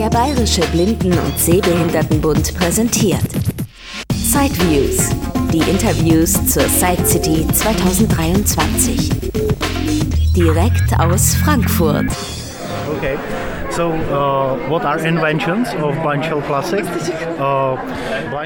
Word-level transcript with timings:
Der 0.00 0.08
Bayerische 0.08 0.62
Blinden- 0.72 1.12
und 1.12 1.38
Sehbehindertenbund 1.38 2.54
präsentiert 2.56 3.20
Sideviews, 4.14 5.10
die 5.52 5.58
Interviews 5.70 6.32
zur 6.46 6.62
Side 6.62 7.04
City 7.04 7.46
2023. 7.46 9.10
Direkt 10.34 10.98
aus 10.98 11.34
Frankfurt. 11.34 12.06
Okay. 12.96 13.18
So, 13.68 13.88
uh, 13.88 14.56
what 14.70 14.86
are 14.86 14.98
inventions 15.06 15.68
of 15.82 15.94
Blind 16.00 16.24
Shell 16.24 16.40
Classic? 16.46 16.82
Uh, 17.38 17.76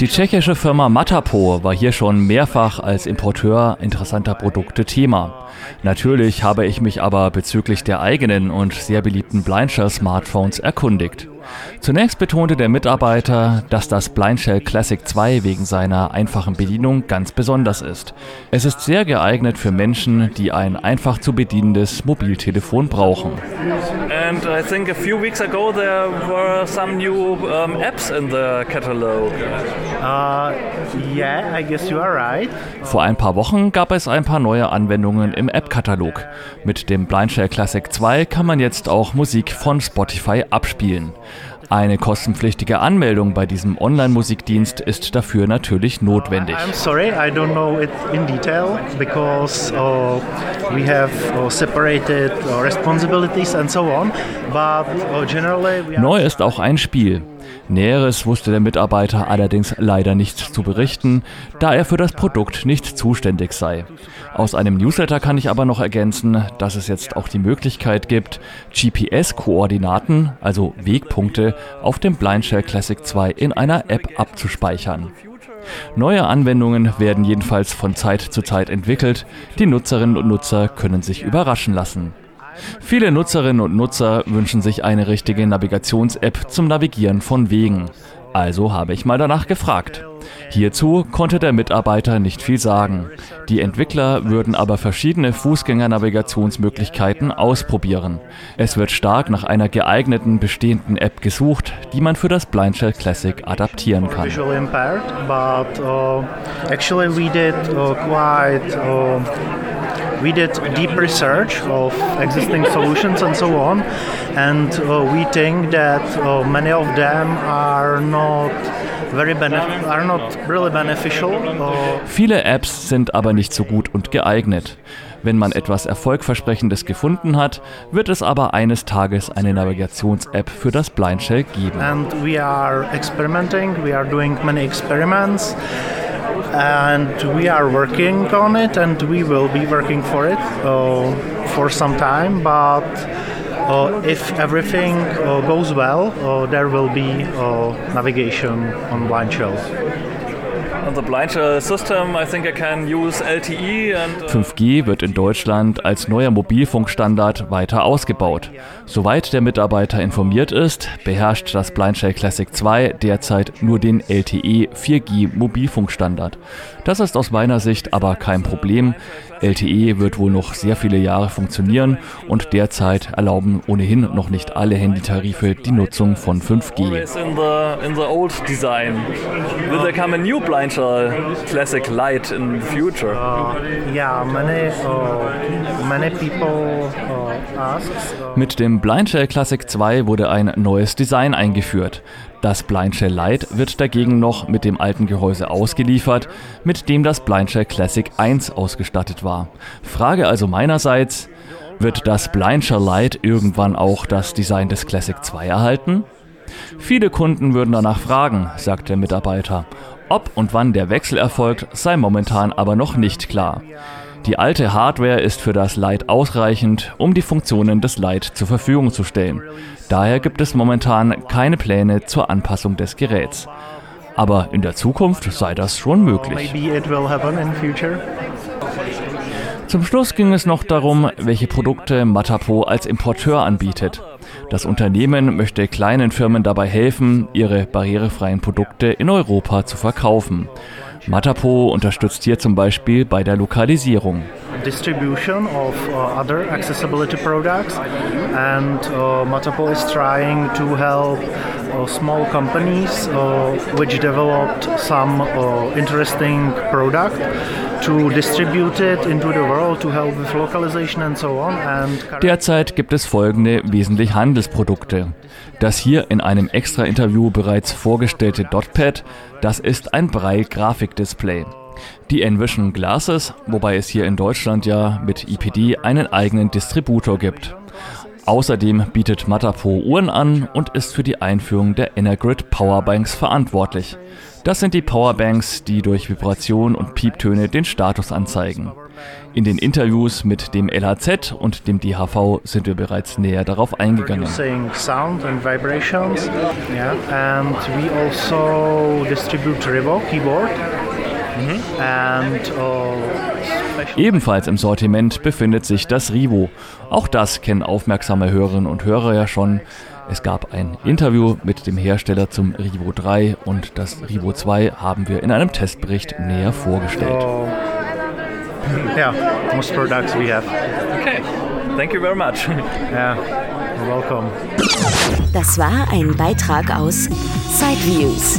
Die 0.00 0.08
tschechische 0.08 0.54
Firma 0.54 0.88
Matapo 0.88 1.62
war 1.62 1.74
hier 1.74 1.92
schon 1.92 2.18
mehrfach 2.26 2.80
als 2.80 3.04
Importeur 3.04 3.76
interessanter 3.78 4.34
Produkte 4.34 4.86
Thema. 4.86 5.48
Natürlich 5.82 6.44
habe 6.44 6.64
ich 6.64 6.80
mich 6.80 7.02
aber 7.02 7.30
bezüglich 7.30 7.84
der 7.84 8.00
eigenen 8.00 8.50
und 8.50 8.72
sehr 8.72 9.02
beliebten 9.02 9.42
Blindshell 9.42 9.90
Smartphones 9.90 10.58
erkundigt. 10.58 11.28
Zunächst 11.80 12.18
betonte 12.18 12.56
der 12.56 12.68
Mitarbeiter, 12.68 13.64
dass 13.70 13.88
das 13.88 14.08
Blindshell 14.08 14.60
Classic 14.60 15.00
2 15.06 15.44
wegen 15.44 15.64
seiner 15.64 16.12
einfachen 16.12 16.54
Bedienung 16.54 17.06
ganz 17.06 17.32
besonders 17.32 17.82
ist. 17.82 18.14
Es 18.50 18.64
ist 18.64 18.80
sehr 18.80 19.04
geeignet 19.04 19.58
für 19.58 19.72
Menschen, 19.72 20.30
die 20.36 20.52
ein 20.52 20.76
einfach 20.76 21.18
zu 21.18 21.32
bedienendes 21.32 22.04
Mobiltelefon 22.04 22.88
brauchen. 22.88 23.32
And 24.10 24.44
I 24.44 24.62
think 24.62 24.88
a 24.88 24.94
few 24.94 25.20
weeks 25.20 25.40
ago 25.40 25.72
there 25.72 26.08
were 26.28 26.66
some 26.66 26.96
new 26.96 27.34
um, 27.34 27.76
apps 27.80 28.10
in 28.10 28.30
the 28.30 28.64
catalog. 28.68 29.32
uh, 30.00 30.52
yeah, 31.14 31.54
I 31.56 31.62
guess 31.62 31.88
you 31.90 31.98
are 31.98 32.14
right. 32.14 32.48
Vor 32.82 33.02
ein 33.02 33.16
paar 33.16 33.34
Wochen 33.36 33.72
gab 33.72 33.92
es 33.92 34.08
ein 34.08 34.24
paar 34.24 34.38
neue 34.38 34.68
Anwendungen 34.68 35.34
im 35.34 35.48
App-Katalog. 35.48 36.24
Mit 36.64 36.90
dem 36.90 37.06
Blindshell 37.06 37.48
Classic 37.48 37.92
2 37.92 38.24
kann 38.26 38.46
man 38.46 38.60
jetzt 38.60 38.88
auch 38.88 39.14
Musik 39.14 39.52
von 39.52 39.80
Spotify 39.80 40.44
abspielen. 40.50 41.12
Eine 41.70 41.96
kostenpflichtige 41.96 42.80
Anmeldung 42.80 43.32
bei 43.32 43.46
diesem 43.46 43.78
Online-Musikdienst 43.78 44.80
ist 44.80 45.14
dafür 45.14 45.46
natürlich 45.46 46.02
notwendig. 46.02 46.56
I'm 46.56 46.74
sorry, 46.74 47.08
I 47.08 47.30
don't 47.30 47.52
know 47.52 47.80
it 47.80 47.90
in 48.12 48.26
detail 48.26 48.78
because 48.98 49.72
uh, 49.72 50.20
we 50.74 50.86
have 50.86 51.10
uh, 51.34 51.48
separated 51.48 52.32
uh, 52.46 52.60
responsibilities 52.60 53.54
and 53.54 53.70
so 53.70 53.82
on. 53.82 54.12
But 54.52 54.86
uh, 55.14 55.24
generally, 55.26 55.82
Neu 55.98 56.20
ist 56.20 56.42
auch 56.42 56.58
ein 56.58 56.76
Spiel. 56.76 57.22
Näheres 57.68 58.26
wusste 58.26 58.50
der 58.50 58.60
Mitarbeiter 58.60 59.28
allerdings 59.28 59.74
leider 59.78 60.14
nicht 60.14 60.38
zu 60.38 60.62
berichten, 60.62 61.22
da 61.58 61.74
er 61.74 61.84
für 61.84 61.96
das 61.96 62.12
Produkt 62.12 62.66
nicht 62.66 62.98
zuständig 62.98 63.52
sei. 63.52 63.84
Aus 64.34 64.54
einem 64.54 64.76
Newsletter 64.76 65.20
kann 65.20 65.38
ich 65.38 65.50
aber 65.50 65.64
noch 65.64 65.80
ergänzen, 65.80 66.44
dass 66.58 66.76
es 66.76 66.88
jetzt 66.88 67.16
auch 67.16 67.28
die 67.28 67.38
Möglichkeit 67.38 68.08
gibt, 68.08 68.40
GPS-Koordinaten, 68.72 70.32
also 70.40 70.74
Wegpunkte, 70.82 71.54
auf 71.82 71.98
dem 71.98 72.16
Blindshell 72.16 72.62
Classic 72.62 73.04
2 73.04 73.30
in 73.30 73.52
einer 73.52 73.90
App 73.90 74.18
abzuspeichern. 74.18 75.12
Neue 75.96 76.24
Anwendungen 76.24 76.92
werden 76.98 77.24
jedenfalls 77.24 77.72
von 77.72 77.94
Zeit 77.94 78.20
zu 78.20 78.42
Zeit 78.42 78.70
entwickelt. 78.70 79.26
Die 79.58 79.66
Nutzerinnen 79.66 80.16
und 80.16 80.26
Nutzer 80.26 80.68
können 80.68 81.02
sich 81.02 81.22
überraschen 81.22 81.74
lassen. 81.74 82.12
Viele 82.80 83.12
Nutzerinnen 83.12 83.60
und 83.60 83.76
Nutzer 83.76 84.22
wünschen 84.26 84.62
sich 84.62 84.84
eine 84.84 85.08
richtige 85.08 85.46
Navigations-App 85.46 86.50
zum 86.50 86.68
Navigieren 86.68 87.20
von 87.20 87.50
Wegen. 87.50 87.90
Also 88.32 88.72
habe 88.72 88.94
ich 88.94 89.04
mal 89.04 89.18
danach 89.18 89.46
gefragt. 89.46 90.04
Hierzu 90.50 91.04
konnte 91.10 91.38
der 91.38 91.52
Mitarbeiter 91.52 92.18
nicht 92.18 92.42
viel 92.42 92.58
sagen. 92.58 93.10
Die 93.48 93.60
Entwickler 93.60 94.24
würden 94.24 94.54
aber 94.54 94.78
verschiedene 94.78 95.32
Fußgängernavigationsmöglichkeiten 95.32 97.32
ausprobieren. 97.32 98.20
Es 98.56 98.76
wird 98.76 98.90
stark 98.90 99.30
nach 99.30 99.44
einer 99.44 99.68
geeigneten 99.68 100.38
bestehenden 100.38 100.96
App 100.96 101.20
gesucht, 101.20 101.72
die 101.92 102.00
man 102.00 102.16
für 102.16 102.28
das 102.28 102.46
Blindshell 102.46 102.92
Classic 102.92 103.42
adaptieren 103.46 104.08
kann. 104.08 104.28
impaired, 104.28 105.02
but 105.26 105.80
uh, 105.80 106.24
we 110.22 110.32
did 110.32 110.50
deep 110.74 110.90
research 110.96 111.60
of 111.62 111.92
existing 112.20 112.64
solutions 112.66 113.22
and 113.22 113.34
so 113.36 113.56
on, 113.58 113.82
and 114.36 114.72
uh, 114.80 115.04
we 115.12 115.24
think 115.32 115.70
that 115.72 116.02
uh, 116.18 116.42
many 116.46 116.70
of 116.72 116.86
them 116.96 117.28
are 117.46 118.00
not 118.00 118.52
very 119.12 119.34
are 119.34 120.04
not 120.06 120.36
really 120.48 120.70
beneficial. 120.70 121.32
Uh, 121.34 121.72
Viele 122.06 122.44
Apps 122.44 122.88
sind 122.88 123.14
aber 123.14 123.32
nicht 123.32 123.52
so 123.52 123.64
gut 123.64 123.90
und 123.94 124.10
geeignet. 124.10 124.76
Wenn 125.24 125.38
man 125.38 125.52
etwas 125.52 125.86
Erfolgversprechendes 125.86 126.84
gefunden 126.84 127.36
hat, 127.36 127.60
wird 127.92 128.08
es 128.08 128.22
aber 128.24 128.54
eines 128.54 128.84
Tages 128.86 129.30
eine 129.30 129.54
Navigations-App 129.54 130.50
für 130.50 130.72
das 130.72 130.90
Blindshell 130.90 131.44
geben. 131.44 131.78
and 131.80 132.12
we 132.24 132.42
are 132.42 132.84
experimenting. 132.92 133.76
We 133.84 133.94
are 133.96 134.04
doing 134.04 134.36
many 134.44 134.64
experiments. 134.64 135.54
And 136.52 137.34
we 137.36 137.48
are 137.48 137.68
working 137.70 138.26
on 138.28 138.56
it, 138.56 138.76
and 138.76 139.00
we 139.02 139.22
will 139.22 139.48
be 139.48 139.66
working 139.66 140.02
for 140.02 140.28
it 140.28 140.38
uh, 140.64 141.46
for 141.54 141.70
some 141.70 141.96
time. 141.96 142.42
But 142.42 142.84
uh, 143.68 144.02
if 144.04 144.32
everything 144.32 144.96
uh, 144.96 145.40
goes 145.42 145.72
well, 145.72 146.10
uh, 146.10 146.46
there 146.46 146.68
will 146.68 146.88
be 146.88 147.10
uh, 147.22 147.70
navigation 147.94 148.72
on 148.92 149.06
blind 149.08 149.32
shells. 149.32 149.60
On 150.86 150.96
the 150.96 151.02
blind 151.02 151.30
shell 151.30 151.60
system, 151.60 152.16
I 152.16 152.24
think 152.24 152.44
I 152.44 152.50
can 152.50 152.88
use 152.88 153.22
LTE 153.22 153.94
and 153.94 154.22
uh, 154.22 154.26
5G 154.26 154.84
wird 154.84 155.04
in 155.04 155.14
Deutschland 155.14 155.84
als 155.84 156.08
neuer 156.08 156.32
Mobilfunkstandard 156.32 157.50
weiter 157.52 157.84
ausgebaut. 157.84 158.50
Soweit 158.84 159.32
der 159.32 159.42
Mitarbeiter 159.42 160.02
informiert 160.02 160.50
ist, 160.50 160.88
beherrscht 161.04 161.54
das 161.54 161.70
Blindshell 161.70 162.14
Classic 162.14 162.52
2 162.52 162.94
derzeit 163.00 163.62
nur 163.62 163.78
den 163.78 164.00
E 164.08 164.22
LTE 164.22 164.70
4G 164.74 165.30
Mobilfunkstandard. 165.32 166.36
Das 166.84 166.98
ist 166.98 167.16
aus 167.16 167.30
meiner 167.30 167.60
Sicht 167.60 167.94
aber 167.94 168.16
kein 168.16 168.42
Problem. 168.42 168.94
LTE 169.40 169.98
wird 169.98 170.18
wohl 170.18 170.30
noch 170.30 170.54
sehr 170.54 170.76
viele 170.76 170.98
Jahre 170.98 171.28
funktionieren 171.28 171.98
und 172.28 172.52
derzeit 172.52 173.12
erlauben 173.16 173.60
ohnehin 173.66 174.02
noch 174.14 174.30
nicht 174.30 174.56
alle 174.56 174.76
Handytarife 174.76 175.56
die 175.56 175.72
Nutzung 175.72 176.16
von 176.16 176.40
5G. 176.40 176.90
Blind 180.74 181.36
shell 181.36 181.46
classic 181.46 181.88
light 181.90 182.30
in 182.30 182.60
the 182.60 182.66
future? 182.66 183.14
Uh, 183.14 183.60
yeah, 183.92 184.24
many 184.24 184.70
uh, 184.84 185.86
many 185.86 186.10
people 186.10 186.90
uh, 187.08 187.58
ask. 187.58 187.90
Uh, 188.20 188.36
Mit 188.36 188.58
dem 188.58 188.80
Blindshell 188.80 189.26
Classic 189.26 189.68
2 189.68 190.06
wurde 190.06 190.30
ein 190.30 190.52
neues 190.56 190.96
Design 190.96 191.34
eingeführt. 191.34 192.02
Das 192.40 192.62
Blindshell 192.62 193.12
Lite 193.12 193.46
wird 193.50 193.80
dagegen 193.80 194.18
noch 194.18 194.48
mit 194.48 194.64
dem 194.64 194.80
alten 194.80 195.06
Gehäuse 195.06 195.50
ausgeliefert, 195.50 196.28
mit 196.64 196.88
dem 196.88 197.02
das 197.02 197.20
Blindshell 197.20 197.64
Classic 197.64 198.10
1 198.16 198.50
ausgestattet 198.50 199.22
war. 199.22 199.48
Frage 199.82 200.26
also 200.26 200.46
meinerseits, 200.46 201.28
wird 201.78 202.06
das 202.06 202.32
Blindshell 202.32 202.82
Lite 202.82 203.18
irgendwann 203.22 203.76
auch 203.76 204.06
das 204.06 204.34
Design 204.34 204.68
des 204.68 204.86
Classic 204.86 205.16
2 205.22 205.46
erhalten? 205.46 206.04
Viele 206.78 207.10
Kunden 207.10 207.54
würden 207.54 207.72
danach 207.72 207.98
fragen, 207.98 208.50
sagt 208.56 208.88
der 208.88 208.96
Mitarbeiter. 208.96 209.64
Ob 210.12 210.30
und 210.34 210.52
wann 210.52 210.74
der 210.74 210.90
Wechsel 210.90 211.16
erfolgt, 211.16 211.66
sei 211.72 211.96
momentan 211.96 212.52
aber 212.52 212.76
noch 212.76 212.98
nicht 212.98 213.30
klar. 213.30 213.62
Die 214.26 214.38
alte 214.38 214.74
Hardware 214.74 215.18
ist 215.18 215.40
für 215.40 215.54
das 215.54 215.76
Lite 215.76 216.10
ausreichend, 216.10 216.92
um 216.98 217.14
die 217.14 217.22
Funktionen 217.22 217.80
des 217.80 217.96
Lite 217.96 218.34
zur 218.34 218.46
Verfügung 218.46 218.92
zu 218.92 219.04
stellen. 219.04 219.40
Daher 219.88 220.20
gibt 220.20 220.42
es 220.42 220.54
momentan 220.54 221.26
keine 221.28 221.56
Pläne 221.56 222.04
zur 222.04 222.28
Anpassung 222.28 222.76
des 222.76 222.96
Geräts. 222.96 223.48
Aber 224.14 224.50
in 224.52 224.60
der 224.60 224.74
Zukunft 224.74 225.32
sei 225.32 225.54
das 225.54 225.78
schon 225.78 226.04
möglich. 226.04 226.52
maybe 226.52 226.76
it 226.76 226.90
will 226.90 227.08
happen 227.08 227.38
in 227.38 227.50
future. 227.54 227.98
Zum 229.72 229.84
Schluss 229.84 230.14
ging 230.14 230.34
es 230.34 230.44
noch 230.44 230.64
darum, 230.64 231.10
welche 231.16 231.46
Produkte 231.46 232.04
Matapo 232.04 232.64
als 232.64 232.84
Importeur 232.84 233.38
anbietet. 233.38 234.02
Das 234.50 234.66
Unternehmen 234.66 235.34
möchte 235.34 235.66
kleinen 235.66 236.10
Firmen 236.10 236.42
dabei 236.42 236.66
helfen, 236.66 237.26
ihre 237.32 237.64
barrierefreien 237.64 238.42
Produkte 238.42 238.88
in 238.88 239.08
Europa 239.08 239.64
zu 239.64 239.78
verkaufen. 239.78 240.50
Matapo 241.06 241.70
unterstützt 241.72 242.22
hier 242.24 242.38
zum 242.38 242.54
Beispiel 242.54 243.06
bei 243.06 243.24
der 243.24 243.38
Lokalisierung. 243.38 244.24
distribution 244.62 245.46
of 245.48 245.74
uh, 245.88 246.20
other 246.20 246.48
accessibility 246.52 247.16
products 247.16 247.76
and 247.76 248.78
uh, 248.92 249.24
Matapo 249.24 249.70
is 249.72 249.84
trying 249.90 250.48
to 250.54 250.76
help 250.76 251.18
uh, 251.74 251.86
small 251.86 252.24
companies 252.26 253.08
uh, 253.08 253.56
which 253.76 253.98
developed 254.00 254.68
some 254.78 255.20
uh, 255.20 255.70
interesting 255.76 256.52
product 256.70 257.16
to 257.82 258.10
distribute 258.10 258.78
it 258.80 259.04
into 259.06 259.32
the 259.32 259.42
world 259.42 259.80
to 259.80 259.90
help 259.90 260.16
with 260.16 260.32
localization 260.34 261.02
and 261.02 261.16
so 261.16 261.38
on 261.40 261.54
and 261.54 262.22
Derzeit 262.22 262.76
gibt 262.76 262.92
es 262.92 263.06
folgende 263.06 263.62
wesentlich 263.64 264.14
Handelsprodukte. 264.14 265.12
Das 265.58 265.78
hier 265.78 266.10
in 266.10 266.20
einem 266.20 266.48
extra 266.48 266.84
Interview 266.84 267.30
bereits 267.30 267.72
vorgestellte 267.72 268.44
Dotpad, 268.44 269.04
das 269.40 269.60
ist 269.60 269.94
ein 269.94 270.08
Braille-Grafikdisplay. 270.08 271.44
Die 272.10 272.22
Envision 272.22 272.72
Glasses, 272.72 273.32
wobei 273.46 273.76
es 273.76 273.88
hier 273.88 274.04
in 274.04 274.16
Deutschland 274.16 274.66
ja 274.66 275.00
mit 275.04 275.28
IPD 275.28 275.78
einen 275.78 276.06
eigenen 276.06 276.50
Distributor 276.50 277.18
gibt. 277.18 277.54
Außerdem 278.24 278.86
bietet 278.92 279.26
Matapo 279.26 279.82
Uhren 279.84 280.08
an 280.08 280.48
und 280.54 280.70
ist 280.70 280.94
für 280.94 281.02
die 281.02 281.20
Einführung 281.20 281.74
der 281.74 281.96
Energrid 281.96 282.50
Powerbanks 282.50 283.14
verantwortlich. 283.14 283.96
Das 284.44 284.60
sind 284.60 284.74
die 284.74 284.82
Powerbanks, 284.82 285.64
die 285.64 285.82
durch 285.82 286.08
Vibration 286.08 286.74
und 286.74 286.94
Pieptöne 286.94 287.48
den 287.48 287.64
Status 287.64 288.12
anzeigen. 288.12 288.72
In 289.34 289.44
den 289.44 289.58
Interviews 289.58 290.24
mit 290.24 290.54
dem 290.54 290.68
LHZ 290.68 291.32
und 291.32 291.66
dem 291.66 291.80
DHV 291.80 292.40
sind 292.44 292.66
wir 292.66 292.74
bereits 292.74 293.18
näher 293.18 293.44
darauf 293.44 293.80
eingegangen. 293.80 294.26
Sound 294.26 295.24
and 295.24 295.44
vibrations. 295.44 296.28
Yeah. 296.72 296.92
And 297.10 297.56
we 297.76 297.90
also 297.90 299.04
distribute 299.08 299.66
Revo 299.66 300.00
keyboard. 300.10 300.50
Uh, 301.78 302.22
Ebenfalls 303.96 304.46
im 304.46 304.56
Sortiment 304.58 305.22
befindet 305.22 305.64
sich 305.64 305.86
das 305.86 306.12
Rivo. 306.12 306.50
Auch 306.90 307.08
das 307.08 307.40
kennen 307.40 307.62
aufmerksame 307.62 308.30
Hörerinnen 308.30 308.66
und 308.66 308.84
Hörer 308.84 309.14
ja 309.14 309.26
schon. 309.26 309.60
Es 310.10 310.22
gab 310.22 310.52
ein 310.52 310.76
Interview 310.84 311.36
mit 311.44 311.66
dem 311.66 311.76
Hersteller 311.76 312.28
zum 312.28 312.54
Rivo 312.54 312.92
3 312.92 313.36
und 313.44 313.78
das 313.78 313.96
Rivo 314.08 314.32
2 314.32 314.72
haben 314.76 315.08
wir 315.08 315.22
in 315.22 315.30
einem 315.30 315.52
Testbericht 315.52 316.16
näher 316.18 316.52
vorgestellt. 316.52 317.22
uh, 317.22 317.46
yeah, 318.96 319.12
most 319.54 319.72
products 319.74 320.14
we 320.14 320.32
have. 320.32 320.44
Okay, 321.00 321.22
thank 321.76 321.92
you 321.92 322.00
very 322.00 322.16
much. 322.16 322.46
Yeah, 322.92 323.16
you're 323.78 323.86
welcome. 323.88 324.28
Das 325.32 325.56
war 325.56 325.88
ein 325.92 326.14
Beitrag 326.16 326.70
aus 326.76 327.08
Sideviews, 327.50 328.38